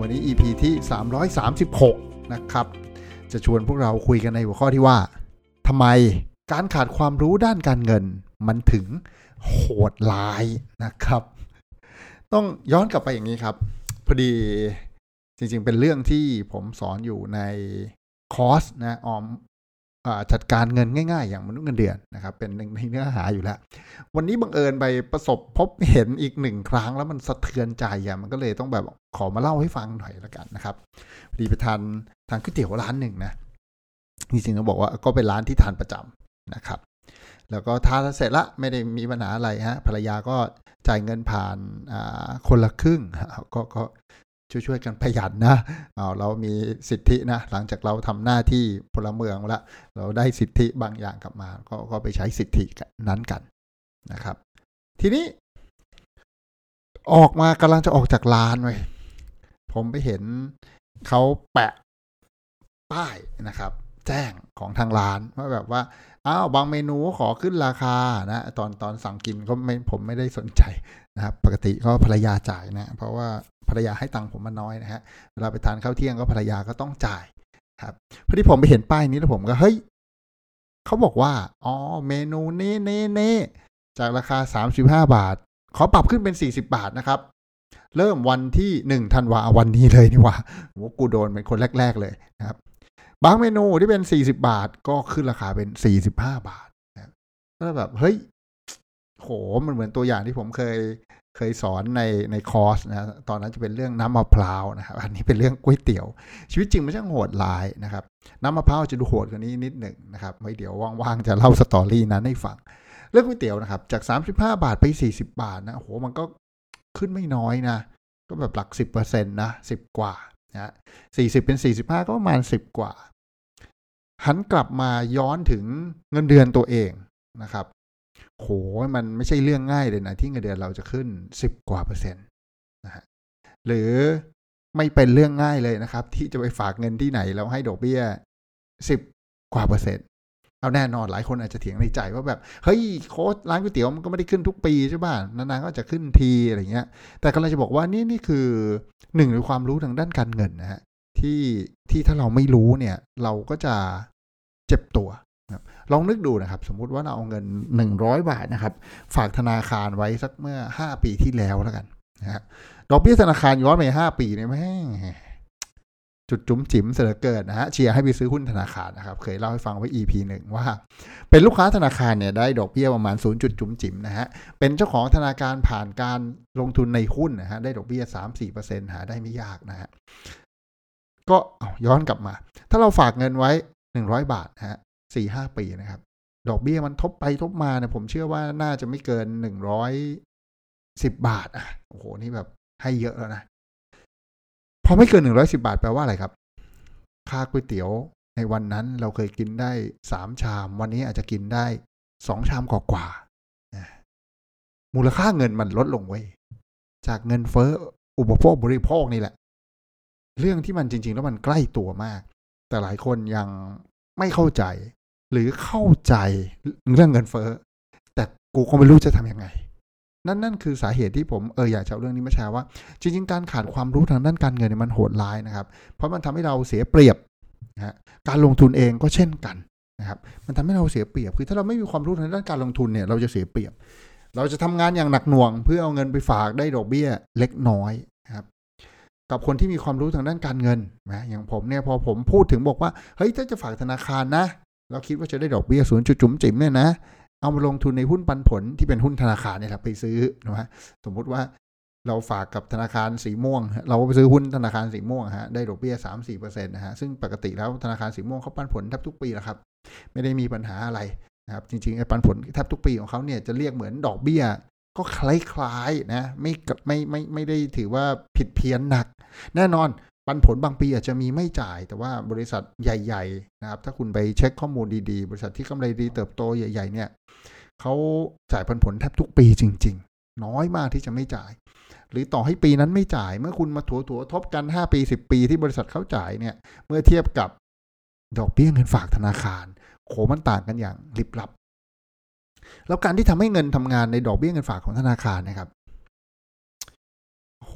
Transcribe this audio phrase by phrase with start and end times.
[0.00, 0.74] วันนี้ EP ที่
[1.52, 2.66] 336 นะครับ
[3.32, 4.98] จะชวนพวกเราคุยกันในหัวข้อที่ว่า
[5.68, 5.86] ทำไม
[6.52, 8.04] การขาดความรู้ด้านการเงิน
[8.46, 8.86] มันถึง
[9.44, 9.54] โห
[9.90, 10.44] ดร้าย
[10.84, 11.22] นะครับ
[12.32, 13.54] ต้องย้อนกลับไปอย่างนี้ครับ
[14.06, 14.32] พอดี
[15.38, 17.40] จริงๆเป็นเรื่องที่ผมสอนอยู่ใน
[18.34, 19.24] คอร์สนะออม
[20.32, 23.58] จัดการเงินง่าย ๆ อย่างมนุษย์เงินเดือนนะครับ เป็นหนึ่งในเนื้อหาอยู่แล้ว
[24.16, 28.84] วันนี้บังเอิญไปประสบพบเห็นอีกหนึ่งครั้งแล้วมันสะเทือนใจอะมันก็เลยต้องแบบ
[29.16, 30.74] ขอมาเล่าให้ฟังหน่อยละกันนะครับ
[31.30, 31.80] พอดีไปทาน
[32.28, 33.32] ทานก๋วยเตี๋ยวร้านหนึ่งนะ
[34.32, 36.78] จริงๆต้องบอกว่าก็เป็นร้านที่ทานประจำนะครับ
[37.50, 40.36] แล้วก็ทานเสร็จละไม่ได้มีปัญหาอะไรฮะภรรยาก็
[40.88, 41.56] จ่ายเงินผ่าน
[42.48, 43.00] คนละครึ่ง
[43.54, 43.82] ก็ก็
[44.50, 45.56] ช่วยๆกันประหยัดนะ
[45.96, 46.52] เอาเรามี
[46.90, 49.62] สิทธินะ หลังจากเราทำหน้าที่พลเมืองแล้ว
[49.96, 52.64] เราได้สิทธิบางอย่างกลับมา ก็ก็ไปใช้สิทธิ
[53.08, 53.40] นั้นกัน
[54.12, 54.36] นะครับ
[55.00, 55.24] ทีนี้
[57.14, 58.74] ออกมากำลังจะออกจากร้านไว้
[59.72, 60.22] ผมไปเห็น
[61.08, 61.20] เขา
[61.52, 61.72] แปะ
[62.92, 63.16] ป้าย
[63.48, 63.72] นะครับ
[64.08, 65.80] แจ้งของทางร้านว่าแบบว่า
[66.28, 67.96] อ้าวบางเมนูขอขึ้นราคา
[68.32, 70.62] นะตอนตอนสั่งกินก็ไม่ผมไม่ได้สนใจ
[71.16, 73.28] นะครับปกติก็ภรรยาจ่ายนะ เพราะว่า
[73.68, 75.00] ภรรยาให้ตังค์ผมมาน้อยนะฮะ
[75.32, 77.24] เวลาไปทานข้าวเที่ยงก็ภรรยาก็ต้องจ่าย
[77.82, 77.94] ครับ
[78.26, 79.74] พอดีผมไปเห็นป้ายนี้แล้วผมก็เฮ้ย
[80.86, 81.32] เขาบอกว่า
[81.64, 81.74] อ๋อ
[82.08, 83.36] เมนูนี้นี้นี้
[83.98, 85.36] จากราคาสามสิบห้าบาท
[85.76, 87.20] ขอปรับขึ้นเป็นสี่สิบาทนะครับ
[87.96, 90.36] เริ่มวันที่หนึ่งธันวาวันนี้เลยนี่ว่า
[90.72, 92.56] โหกูโดนเป็นคนแรก ๆ เลยนะครับ
[93.24, 97.12] บางเมนูที่เป็นสี่สิบาท ก็ขึ้นราคาเป็นสี่สิบห้าบาทนะ
[97.56, 98.16] แล้วแบบเฮ้ย
[99.18, 99.30] โห
[99.66, 100.78] มันเหมือนตัวอย่างที่ผมเคย
[101.36, 106.06] เคยสอนในในคอร์สนะตอนนั้นจะเป็นเรื่องน้ำมะพร้าวนะครับอันนี้เป็นเรื่องก๋วยเตี๋ยว
[106.52, 108.04] ชีวิตจริงไม่ใช่โหดลายนะครับ
[108.42, 112.56] น้ำมะพร้าวจะดูโหดกว่านี้นิดหนึ่งนะครับไว้เดี๋ยวว่างๆจะเล่าสตอรี่นั้นให้ฟัง
[113.12, 116.24] เรื่องก๋วยเตี๋ยวนะครับ จาก 35 บาทไป 40 บาทนะโหมันก็
[116.98, 117.78] ขึ้นไม่น้อยนะ
[118.28, 118.68] ก็แบบหลัก
[119.00, 120.14] 10%นะ10 กว่า
[120.52, 120.72] นะ
[121.06, 122.92] 40เป็นสี่สิบห้าก็ประมาณสิบกว่า
[124.24, 125.64] หันกลับมาย้อนถึง
[126.12, 126.90] เงินเดือนตัวเอง
[127.42, 127.66] นะครับ
[128.36, 128.48] โห
[128.94, 131.06] มันไม่ใช่เรื่องง่ายเลยนะที่เงินเดือนเราจะขึ้น
[131.42, 132.24] สิบกว่าเปอร์เซ็นต์
[132.86, 133.04] นะฮะ
[133.66, 133.90] หรือ
[134.76, 138.00] ไม่เป็นเรื่องง่ายเลยนะครับ ที่จะไปฝากเงินที่ไหนแล้วให้ดอกเบี้ย
[138.88, 139.00] สิบ
[139.54, 140.06] กว่าเปอร์เซ็นต์
[140.60, 146.86] เอาแน่นอนหลายคนอาจจะเถียงในใจว่าแบบเฮ้ยโค้ชร้านก๋วยเตี๋ยวมันก็ไม่ได้ขึ้นทุกปีใช่ป่ะนานๆก็จะขึ้นทีอะไรเงี้ย
[147.20, 148.46] แต่กำลังจะบอกว่านี่นี่คือ
[149.16, 150.80] หนึ่งในความรู้ทางด้านการเงินนะฮะ
[151.20, 151.40] ที่
[151.90, 153.74] ที่ถ้าเราไม่รู้เนี่ย เราก็จะ
[154.68, 155.08] เจ็บตัว
[155.92, 157.44] ลองนึกดูนะครับ สมมุติว่าเราเอาเงิน
[157.86, 158.72] 100 บาทนะครับ
[159.14, 161.86] ฝากธนาคารไว้สักเมื่อ 5 ปีที่แล้วแล้วกัน
[162.20, 162.40] นะฮะ
[162.90, 164.68] ดอกเบี้ยธนาคารย้อนไป5ปีเนี่ยแม่
[166.30, 170.66] จุดจุ๋มจิ๋มเสือเกิดนะฮะเชียร์ให้ไปซื้อหุ้นธนาคารนะครับ เคยเล่าให้ฟังไว้ EP หนึ่งว่า
[171.30, 174.26] เป็นลูกค้าธนาคารเนี่ยได้ดอกเบี้ยประมาณ0จุดจุ๋มจิ๋มนะฮะ
[174.58, 176.20] เป็นเจ้าของธนาคารผ่านการ
[176.60, 178.02] ลงทุนในหุ้นนะฮะได้ดอกเบี้ย
[178.48, 179.88] 3-4%หาได้ไม่ยากนะฮะ
[181.30, 181.38] ก็
[181.86, 182.34] ย้อนกลับมา
[182.70, 183.50] ถ้าเราฝากเงินไว้
[183.92, 184.76] 100 บาทนะฮะ
[185.14, 186.00] สี่ห้าปีนะครับ
[186.48, 189.92] ดอกเบี้ยมันทบไปทบมาเนี่ยผมเชื่อว่าน่าจะไม่เกินหนึ่งร้อย
[191.02, 192.48] สิบบาทอะโอ้โหนี่แบบ
[192.82, 193.42] ให้เยอะแล้วนะ
[194.92, 196.32] พอไม่เกินหนึ่งร้อยสิบาทแปลว่าอะไรครับ
[197.30, 197.90] ค่าก๋วยเตี๋ยว
[198.36, 199.72] ในวันนั้นเราเคยกินได้
[200.10, 201.66] สามชาม วันนี้อาจจะกินได้
[202.28, 206.20] สองชามกว่าๆมูลค่าเงินมันลดลงไว้
[207.06, 207.70] จากเงินเฟ้อ
[208.18, 209.34] อุปโภคบริโภคนี่แหละ
[210.40, 212.20] เรื่องที่มันจริง ๆ แล้วมันใกล้ตัวมาก
[212.68, 213.48] แต่หลายคนยัง
[214.18, 214.64] ไม่เข้าใจ
[215.32, 216.14] หรือเข้าใจ
[216.94, 217.48] เรื่องเงินเฟ้อ
[218.14, 218.24] แต่
[218.54, 219.46] กูก็ไม่รู้จะทำยังไง
[220.26, 222.62] นั่นนั่นคือสาเหตุที่ผมเอออยากจะเอาเรื่องนี้มาแชร์ว่า
[223.00, 225.66] จริง ๆ การขาดความรู้ทางด้านการเงินเนี่ยมันโหดร้ายนะครับ
[225.96, 227.16] เพราะมันทำให้เราเสียเปรียบ
[227.76, 227.94] นะ
[228.28, 229.56] การลงทุนเองก็เช่นกัน
[230.00, 233.72] นะครับ มันทำให้เราเสียเปรียบ คือถ้าเราไม่มีความรู้ทางด้านการลงทุนเนี่ยเราจะเสียเปรียบ
[234.36, 237.08] เราจะทำงานอย่างหนักหน่วง เพื่อเอาเงินไปฝากได้ดอกเบี้ย
[237.38, 237.92] เล็กน้อย
[238.26, 238.44] นะครับ
[239.30, 240.78] กับคนที่มีความรู้ทางด้านการเงิน
[241.12, 244.44] นะอย่างผมเนี่ยพอผมพูดถึงบอกว่าเฮ้ยถ้าจะฝากธนาคารนะ
[244.90, 246.88] เราคิดว่าจะได้ดอกเบี้ยศูนย์จุดจุ๋มจิ๋มเนี่ยนะ
[247.40, 250.68] เอามาลงทุนในหุ้นปันผลที่เป็นหุ้นธนาคารเนี่ยครับไปซื้อนะฮะ
[251.04, 251.42] สมมุติว่า
[252.08, 259.58] เราฝากกับธนาคารสีม่วง เราไปซื้อหุ้นธนาคารสีม่วงฮะได้ดอกเบี้ยสามสี่เปอร์เซ็นต์นะฮะซึ่งปกติแล้วธนาคารสีม่วงเขาปันผลแทบทุกปีแล้วครับ
[260.12, 261.00] ไม่ได้มีปัญหาอะไร
[261.46, 264.42] นะครับจริงๆไอ้ปันผลแทบทุกปีของเขาเนี่ยจะเรียกเหมือนดอกเบี้ย
[264.98, 265.18] ก็ค
[265.60, 266.52] ล้ายๆนะไม่
[266.86, 268.04] ไม่ไม่ไม่ได้ถือว่า
[268.36, 269.06] ผิดเพี้ยนหนัก
[269.56, 269.88] แน่นอน
[270.26, 277.08] ปันผลบางปีอาจจะมีไม่จ่าย แต่ว่าบริษัทใหญ่ๆนะครับ ถ้าคุณไปเช็คข้อมูลดีๆ บริษัทที่กำไรดีเติบโตใหญ่ ๆ เนี่ย
[277.80, 277.94] เขา
[278.52, 281.50] จ่ายปันผลแทบทุกปีจริง ๆ น้อยมากที่จะไม่จ่าย
[282.10, 286.54] หรือต่อให้ปีนั้นไม่จ่าย เมื่อคุณมาถัวถัวทบกัน 5 ปี 10 ปีที่บริษัทเขาจ่ายเนี่ย
[286.86, 287.50] เมื่อเทียบกับ
[288.38, 289.64] ดอกเบี้ยเงินฝากธนาคาร
[290.08, 291.50] โขมันต่างกันอย่างลิบลับ
[292.88, 295.68] แล้วการที่ทำให้เงินทำงานในดอกเบี้ยเงินฝากของธนาคารนะครับ
[297.60, 297.74] โห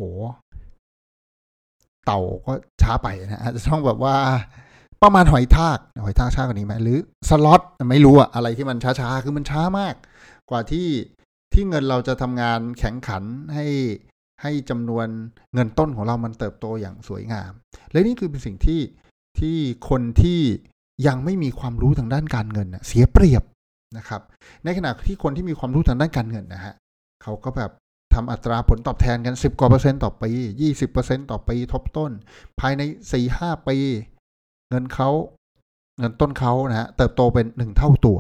[2.05, 2.53] เต่าก็
[2.83, 4.17] ช้าไปนะอาจจะต้องแบบว่า
[5.03, 6.99] ประมาณหอยทากหอยทากช้ากว่านี้ไหมหรือ
[7.29, 7.61] สล็อต
[7.91, 9.95] ไม่รู้อะอะไรที่มันช้าๆคือมันช้ามาก
[10.51, 10.89] กว่าที่
[11.53, 13.23] ที่เงินเราจะทำงานแข่งขัน
[13.55, 13.67] ให้
[14.43, 15.07] ให้จำนวน
[15.55, 17.53] เงินต้นของเรามันเติบโตอย่างสวยงาม
[17.93, 18.81] และนี่คือเป็นสิ่งที่
[19.39, 19.57] ที่
[19.91, 20.41] คนที่
[21.07, 23.43] ยังไม่มีความรู้ทางด้านการเงินเสียเปรียบ
[23.99, 24.23] นะครับ
[24.65, 26.75] ในขณะที่คนที่มีความรู้ทางด้านการเงินนะฮะ
[27.23, 27.71] เขาก็แบบ
[28.15, 30.31] ทำอัตราผลตอบแทนกัน 10 กว่าเปอร์เซ็นต์ต่อปี
[30.63, 32.11] 20เปอร์เซ็นต์ต่อปีทบต้น
[32.61, 32.83] ภายใน
[33.13, 33.77] 4 5 ปี
[34.71, 35.11] เงินเขา
[35.99, 38.19] เงินต้นเขานะฮะเติบโตเป็นหนึ่งเท่าตัว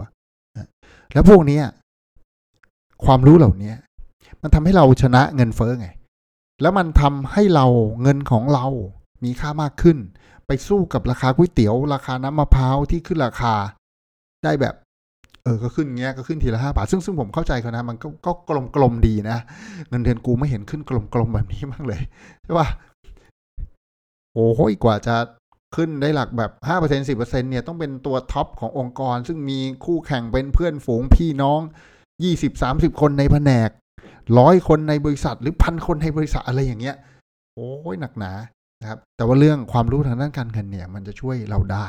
[1.13, 1.61] แล้วพวกนี้
[3.05, 3.73] ความรู้เหล่านี้
[4.43, 5.89] มันทำให้เราชนะเงินเฟ้อไง
[6.61, 7.67] แล้วมันทำให้เรา
[8.03, 8.67] เงินของเรา
[9.25, 9.99] มีค่ามากขึ้น
[10.47, 13.55] ไปสู้กับราคาก๋วยเตี๋ยว ราคาน้ำมะพร้าวที่ขึ้นราคา
[14.45, 14.75] ได้แบบ
[15.45, 19.39] เออก็ขึ้นเงี้ยก็ขึ้นทีละห้าบาท ซึ่งซึ่งผมเข้าใจเขานะ มันก็ก็กลมกลมดีนะ
[19.89, 22.01] เงินเดือนกูไม่เห็นขึ้นกลมกลมแบบนี้บ้างเลย
[22.45, 22.69] ใช่ป่ะ
[24.35, 25.17] โอ้โหกว่าจะ
[25.77, 31.61] ขึ้นได้หลักแบบห้าเปอร์เซ็นสิบเปอร์เซ็นเนี่ยต้องเป็นตัว top ขององค์กร ซึ่งมีคู่แข่งเป็นเพื่อนฝูงพี่น้อง
[32.25, 33.71] ยี่สิบสามสิบคนในแผนก
[34.39, 36.97] ร้อยคนในบริษัทหรือพันคนในบริษัทอะไรอย่างเงี้ย
[37.55, 38.33] โอ้ยหนักหนา
[38.81, 41.89] นะครับแต่ว่าเรื่องความรู้ทางด้านการเงินเนี่ย มันจะช่วยเราได้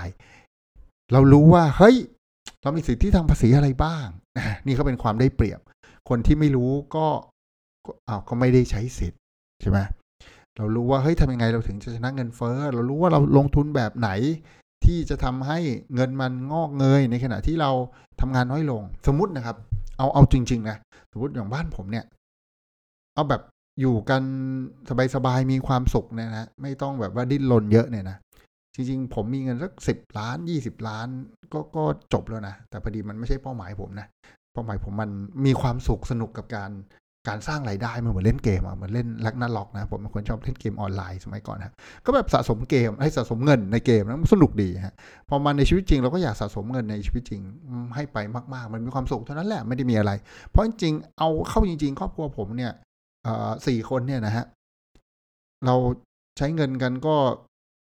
[1.12, 1.96] เรารู้ว่าเฮ้ย
[2.66, 4.08] เรามีสิทธิทางภาษีอะไรบ้าง
[4.66, 5.60] นี่ก็เป็นความได้เปรียบ
[6.10, 7.08] คนที่ไม่รู้ก็
[8.08, 9.20] อ้าวก็ไม่ได้ใช้สิทธิ์
[9.62, 9.80] ใช่ไหม
[10.58, 14.10] เรารู้ว่าเฮ้ยทำยังไงเราถึงจะชนะเงินเฟ้อ เรารู้ว่าเราลงทุนแบบไหน
[14.86, 15.60] ที่จะทำให้
[15.96, 17.72] เงินมันงอกเงยในขณะที่เรา
[18.22, 19.58] ทำงานน้อยลง สมมตินะครับ
[19.98, 20.78] เอาเอาจริง ๆ นะ
[21.12, 22.06] สมมติอย่างบ้านผมเนี่ย
[23.14, 23.42] เอาแบบ
[23.82, 24.24] อยู่กัน
[25.16, 28.18] สบายๆมีความสุขเนี่ยนะไม่ต้องแบบว่าดิ้นรนเยอะเนี่ยนะ
[28.76, 31.08] จริงๆ ผมมีเงินสักสิบล้านยี่สิบล้าน
[31.54, 31.84] ก็ก็
[32.14, 34.08] จบแล้วนะ แต่พอดีมันไม่ใช่เป้าหมายผมนะ
[34.54, 35.10] เป้าหมายผมมัน
[35.46, 36.72] มีความสุขสนุกกับการ
[37.28, 41.74] การสร้างรายได้มันเหมือนเล่นเกมอะเหมือนเล่นลักนาล็อกนะ ผมเป็นคนชอบเล่นเกมออนไลน์สมัยก่อนฮะ
[42.06, 44.94] ก็แบบสะสมเกมให้สะสมเงินในเกมนะมันสนุกดีฮะ
[45.30, 47.42] พอมาในชีวิตจริงเราก็อยากสะสมเงินในชีวิตจริง
[47.96, 48.18] ให้ไป
[48.54, 50.12] มากๆ มันมีความสุขเท่านั้นแหละไม่ได้มีอะไร
[50.50, 52.72] เพราะจริงๆเอาเข้าจริง ๆ ครอบครัวผมเนี่ย
[53.68, 54.46] สี่คนเนี่ยนะฮะ
[55.66, 55.76] เรา
[56.38, 57.16] ใช้เงินกันก็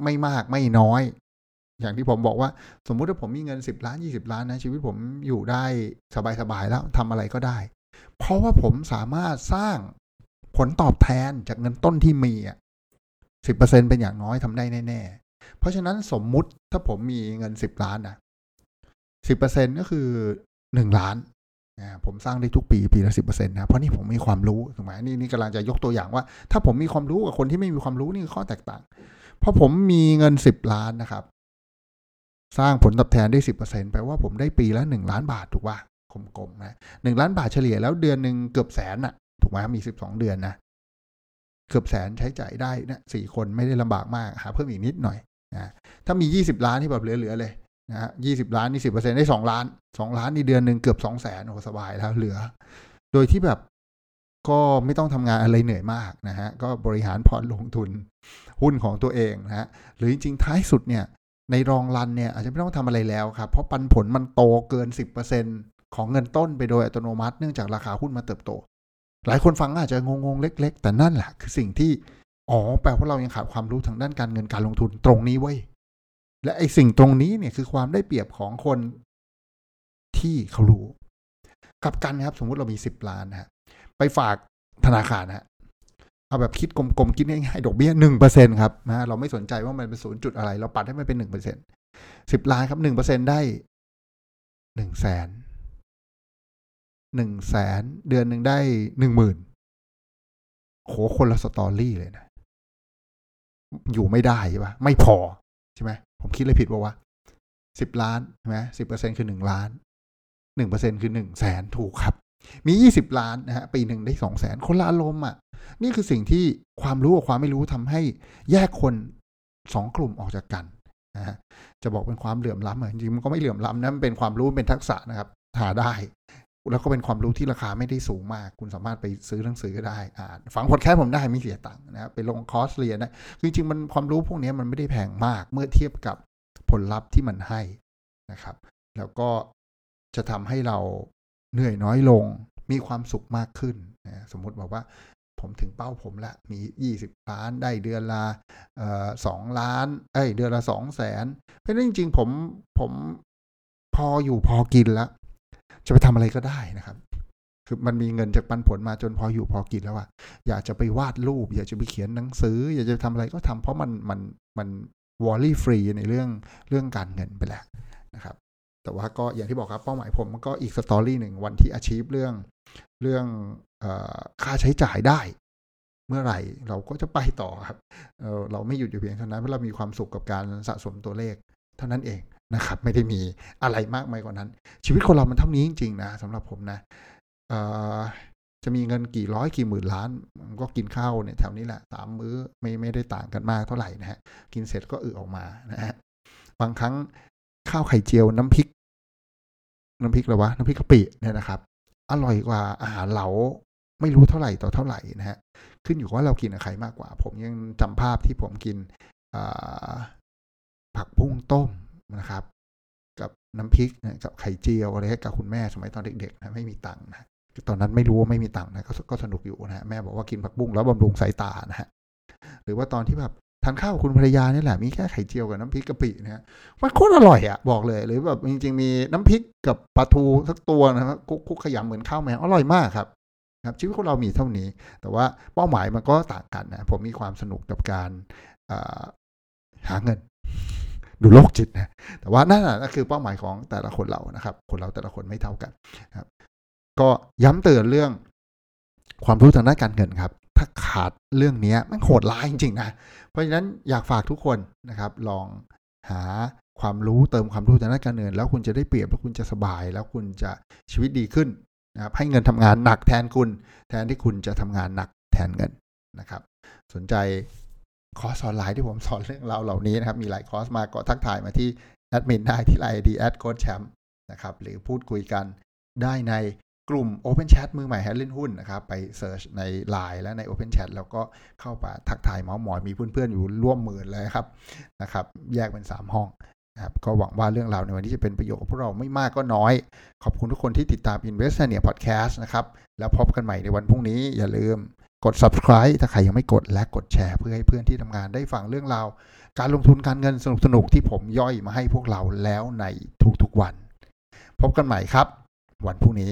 [0.03, 1.01] ไม่มากไม่น้อย
[1.81, 2.49] อย่างที่ผมบอกว่า
[2.87, 4.97] สมมุติว่าผมมีเงินสิบล้านยี่สิบล้านนะชีวิตผม
[5.27, 5.63] อยู่ได้
[6.39, 7.57] สบายๆแล้วทำอะไรก็ได้
[8.17, 9.77] เพราะว่าผมสามารถสร้าง
[10.57, 12.57] ผลตอบแทนจากเงินต้นที่มีอะ
[13.47, 18.15] สิบเปอร์เซ็นเป็นอย่างน้อยทำได้แน่ๆ เพราะฉะนั้นสมมุติถ้าผมมีเงินสิบล้านนะ
[19.27, 20.07] สิบเปอร์เซ็นก็คือ
[20.75, 21.15] หนึ่งล้าน
[21.81, 28.81] นะผมสร้างได้ทุกปีปีละสิบเปอร์เซ็นต์นะเพราะนี่ผมมีความรู้ถูกไหมนี่นี่กำลังจะยกตัวอย่างว่า ถ้าผมมีความรู้กับคนที่ไม่มีความรู้นี่คือข้อแตกต่าง
[29.41, 31.23] พราะผมมีเงินสิบล้านนะครับ
[32.57, 35.77] สร้างผลตอบแทนได้สิบเปอร์เซ็นแปลว่าผมได้ปีละหนึ่งล้านบาทถูกป่ะ
[36.37, 40.53] กลมๆนะหนึ่งล้านบาทเฉลี่ยแล้วเดือนหนึ่งเกือบแสนอะถูกไหมมีสิบสองเดือนนะ
[41.69, 45.17] เกือบแสนใช้จ่ายได้นะสี่คนไม่ได้ลำบากมากหาเพิ่มอีกนิดหน่อย
[45.53, 45.71] นะ
[46.05, 47.51] ถ้ามียี่สิบล้านที่แบบเหลือๆเลย
[47.91, 49.65] นะฮะยี่สิบล้านนี่สิบเปอร์เซ็นได้สองล้าน
[49.99, 52.37] สองล้านนี่เดือนหนึ่งเกือบสองแสนโอ้สบายแล้วเหลือ
[53.13, 53.59] โดยที่แบบ
[54.49, 57.89] ก็ไม่ต้องทำงานอะไรเหนื่อยมากนะฮะ ก็บริหารพอร์ตลงทุน
[58.61, 59.65] หุ้นของตัวเองนะฮะ
[59.97, 61.03] หรือจริงๆ ท้ายสุดเนี่ย
[61.51, 65.45] ในรองรันเนี่ยอาจจะไม่ต้องทำอะไรแล้วครับ เพราะปันผลมันโตเกินสิบเปอร์เซ็น
[65.95, 68.51] ของเงินต้นไปโดยอัตโนมัติ เนื่องจากราคาหุ้นมาเติบโต
[69.27, 71.91] หลายคนฟังอาจจะงงๆ เล็ก ๆ แต่นั่นแหละคือสิ่งที่
[72.51, 75.53] อ๋อ แปลว่าเรายังขาดความรู้ทางด้านการเงินการลงทุนตรงนี้ไว้
[76.43, 78.79] และไอ้สิ่งตรงนี้เนี่ยคือความได้เปรียบของคน
[80.19, 80.85] ที่เขารู้
[81.83, 83.49] กับกันครับ สมมุติเรามีสิบล้านฮะ
[83.97, 84.35] ไปฝาก
[84.85, 85.45] ธนาคารฮะ
[86.27, 91.55] เอาแบบคิดกลมๆคิดง่ายๆดอกเบี้ยหนึ่งเปอร์เซ็นครับนะเราไม่สนใจว่ามันเป็นศูนย์จุดอะไร เราปัดให้มันเป็นหนึ่งเปอร์เซ็น
[92.31, 93.39] สิบล้านครับหนึ่งเปอร์เซ็นได้
[94.75, 95.27] หนึ่งแสน
[97.15, 98.57] หนึ่งแสนเดือนหนึ่งได้
[98.99, 99.37] หนึ่งหมื่น
[100.87, 102.25] โหคนละสตอรี่เลยนะ
[103.93, 105.17] อยู่ไม่ได้ใช่ปะไม่พอ
[105.75, 106.93] ใช่ไหมผมคิดเลยผิดว่าว่า
[107.79, 109.69] สิบล้านใช่ไหมสิบเปอร์เซ็นคือหนึ่งล้าน
[110.57, 112.15] หนึ่งเปอร์เซ็นคือหนึ่งแสนถูกครับ
[112.67, 115.35] มียี่สิบล้านนะฮะปีหนึ่งได้สองแสนคนละอารมณ์อะ
[115.81, 116.45] นี่คือสิ่งที่
[116.81, 118.01] ความรู้กับความไม่รู้ทำให้
[118.51, 118.93] แยกคน
[119.73, 120.65] สองกลุ่มออกจากกัน
[121.17, 121.35] นะฮะ
[121.83, 125.27] จะบอกเป็นความเหลื่อมล้ำอะจริงมันก็ไม่เหลื่อมล้ำนะมันเป็นความรู้เป็นทักษะนะครับ
[125.59, 125.93] หาได้
[126.71, 133.11] แล้วก็เป็นความรู้ที่ราคาไม่ได้สูงมาก คุณสามารถไปซื้อหนังสือก็ได้อ่านฟังพอดแคสต์ผมได้ไม่เสียตังค์นะครับไปลงคอร์สเรียนนะ
[133.41, 136.17] จริงๆมันความรู้พวกนี้มันไม่ได้แพงมากเมื่อเทียบกับ
[136.71, 137.61] ผลลัพธ์ที่มันให้
[138.31, 138.55] นะครับ
[138.97, 139.29] แล้วก็
[140.15, 140.77] จะทำให้เรา
[141.55, 142.23] เหนื่อยน้อยลง
[142.71, 143.75] มีความสุขมากขึ้น
[144.07, 144.83] นะสมมติบอกว่า
[145.39, 146.59] ผมถึงเป้าผมละ มี
[146.97, 148.23] 20 ล้านได้เดือนละ
[149.25, 151.25] สองล้าน เอ้ย เดือนละสองแสน
[151.61, 152.29] เพราะนั้นจริง ๆ ผม
[152.79, 152.91] ผม
[153.95, 155.09] พออยู่พอกินแล้ว
[155.85, 156.97] จะไปทำอะไรก็ได้นะครับ
[157.67, 160.07] คือมันมีเงินจากปันผลมาจนพออยู่พอกินแล้วอะ
[160.47, 164.19] อยากจะไปวาดรูป อยากจะไปเขียนหนังสือ อยากจะทำอะไรก็ทำเพราะมันมัน
[164.57, 164.67] มัน
[165.25, 166.29] worry free ในเรื่อง
[166.69, 167.63] เรื่องการเงินไปแล้ว
[168.15, 168.35] นะครับ
[168.85, 172.33] แต่ว่าก็อย่างที่บอกครับเป้าหมายผมมันก็อีก story หนึ่งวันที่อาชีพเรื่อง
[173.01, 173.25] เรื่อง
[173.83, 173.85] อ
[174.43, 175.19] ค่าใช้จ่ายได้
[176.07, 177.77] เมื่อไหร่เราก็จะไปต่อครับ
[178.21, 181.35] เเราไม่หยุดอยู่เพียงเท่านั้นเพราะเรามีความสุขกับการสะสมตัวเลข
[181.77, 182.19] เท่านั้นเอง
[182.55, 183.21] นะครับ ไม่ได้มี
[183.63, 184.49] อะไรมากมายกว่านั้น
[184.85, 186.79] ชีวิตคนเรามันเท่านี้จริงๆนะสำหรับผมนะ
[188.63, 190.09] จะมีเงินกี่ร้อยกี่หมื่นล้าน
[190.61, 194.19] ก็กินข้าวเนี่ยแถวนี้แหละสามมื้อไม่ไม่ได้ต่างกันมากเท่าไหร่นะฮะ
[194.53, 195.93] กินเสร็จก็อึออกมานะฮะ
[196.61, 196.93] บางครั้ง
[197.69, 198.67] ข้าวไข่เจียวน้ำพริก
[200.01, 201.59] น้ำพริกหรอวะน้ำพริกกะปิเนี่ยนะครับ
[202.11, 203.27] อร่อยกว่าอาหารเหลา
[204.01, 205.37] ไม่รู้เท่าไหร่ต่อเท่าไหร่นะฮะ
[205.85, 208.77] ขึ้นอยู่ว่าเรากินอะไรมากกว่า ผมยังจำภาพที่ผมกิน
[210.97, 211.69] ผักบุ้งต้ม
[212.19, 212.43] นะครับ
[213.19, 213.89] กับน้ำพริก
[214.23, 217.21] กับไข่เจียวอะไรกับคุณแม่สมัยตอนเด็กๆนะไม่มีตังค์นะ
[217.67, 221.87] ตอนนั้นไม่รู้ว่าไม่มีตังค์นะก็สนุกอยู่นะฮะแม่บอกว่ากินผักบุ้งแล้วบำรุงสายตานะฮะ
[222.63, 223.33] หรือว่าตอนที่แบบ
[223.65, 226.41] ทานข้าวกับคุณภรรยานี่แหละมีแค่ไข่เจียวกับน้ำพริกกะปินะฮะ
[226.81, 231.17] มันโคตรอร่อยอะบอกเลยหรือแบบจริง ๆ มีน้ำพริกกับปลาทูสักตัวนะครับ
[231.47, 233.07] คุกขยำเหมือนข้าวแมวอร่อยมากครับ
[233.67, 234.67] ครับชีวิตของเรามีเท่านี้
[235.01, 238.09] แต่ว่าเป้าหมายมันก็ต่างกันนะผมมีความสนุกกับการ
[239.89, 240.19] หาเงิน
[241.21, 241.89] ดูโลกจิตนะ
[242.21, 245.71] แต่ว่านั่นแหละคือเป้าหมายของแต่ละคนเรานะครับ คนเราแต่ละคนไม่เท่ากัน
[246.17, 246.27] ครับ
[246.99, 247.09] ก็
[247.43, 248.11] ย้ำเตือนเรื่อง
[249.25, 252.89] ความรู้ทางด้านการเงินครับ ถ้าขาดเรื่องนี้มันโหดร้ายจริงๆนะ
[253.31, 254.57] เพราะฉะนั้นอยากฝากทุกคน
[254.89, 255.45] นะครับ ลอง
[256.09, 256.21] หา
[256.81, 260.51] ความรู้เติมความรู้ทางด้านการเงิน แล้วคุณจะได้เปรียบแล้วคุณจะสบาย แล้วคุณจะ
[260.91, 261.47] ชีวิตดีขึ้น
[261.95, 263.49] นะครับให้เงินทำงานหนักแทนคุณ
[263.89, 265.71] แทนที่คุณจะทำงานหนักแทนเงิน
[266.19, 266.41] นะครับ
[266.93, 267.15] สนใจ
[268.19, 271.69] คอร์สออนไลน์ที่ผมสอนเรื่องราวเหล่านี้นะครับ มีหลายคอร์สมาก็ทักทายมาที่
[272.09, 273.89] แอดมินได้ที่ไลน์ ID แอดโค้ชแชมป์
[274.31, 275.45] นะครับ หรือพูดคุยกัน
[276.03, 276.33] ได้ใน
[276.89, 279.61] กลุ่ม Open Chat มือใหม่หัดเล่นหุ้นนะครับ ไป search ใน
[279.95, 281.21] Line และใน Open Chat แล้วก็
[281.61, 284.45] เข้าไปทักทายเมาส์มอยมีเพื่อนๆ อยู่ร่วมหมื่นเลยครับ
[285.01, 285.25] นะครับ
[285.55, 286.27] แยกเป็น 3 ห้อง
[286.75, 289.73] นะครับก็หวังว่าเรื่องราวในวันนี้จะเป็นประโยชน์กับพวกเราไม่มากก็น้อย
[290.23, 292.65] ขอบคุณทุกคนที่ติดตาม Invest เนี่ย Podcast นะครับ
[292.99, 294.77] แล้วพบกันใหม่ในวันพรุ่งนี้อย่าลืม
[295.25, 299.07] กด subscribe ถ้าใครยังไม่กดและกดแชร์เพื่อให้เพื่อนที่ทำงานได้ฟังเรื่องราว
[299.59, 302.85] การลงทุนการเงินสนุกๆที่ผมย่อยมาให้พวกเราแล้วใน
[303.41, 303.73] ทุกๆวัน
[304.61, 305.27] พบกันใหม่ครับ
[305.87, 306.31] วันพรุ่งนี้